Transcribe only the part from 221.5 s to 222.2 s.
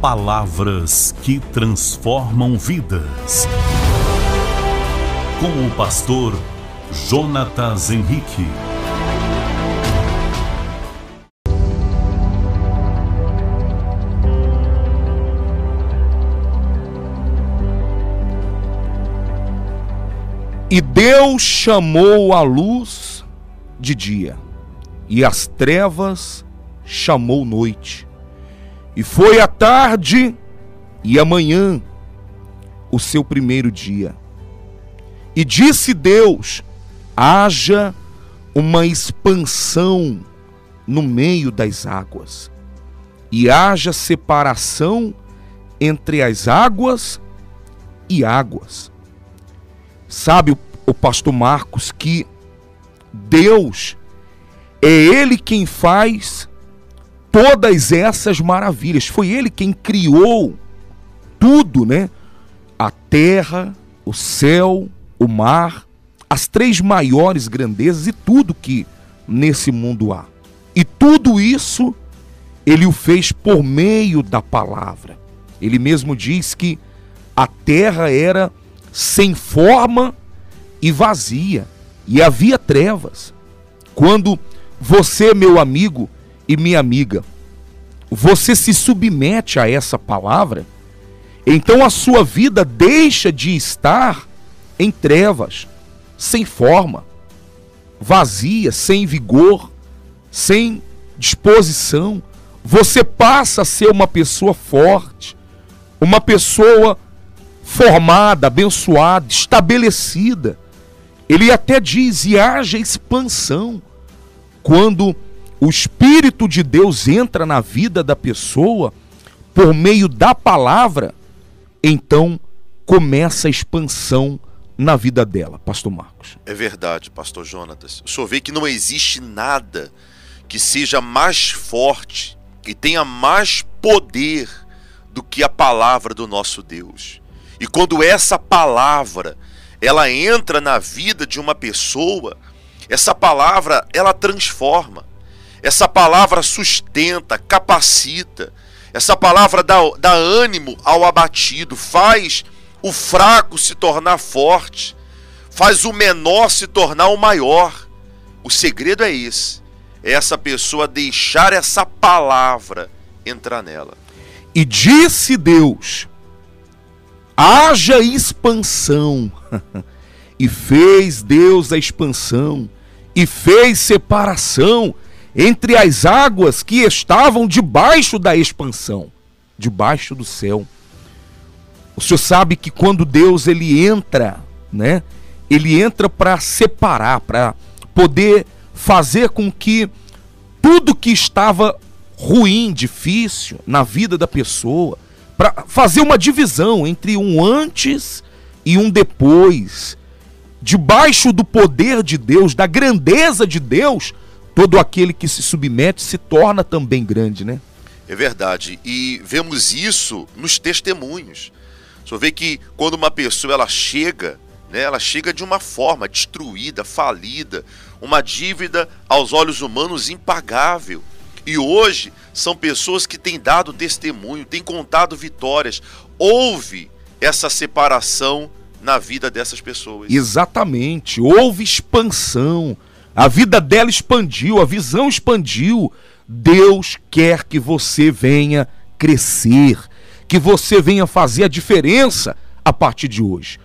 hoje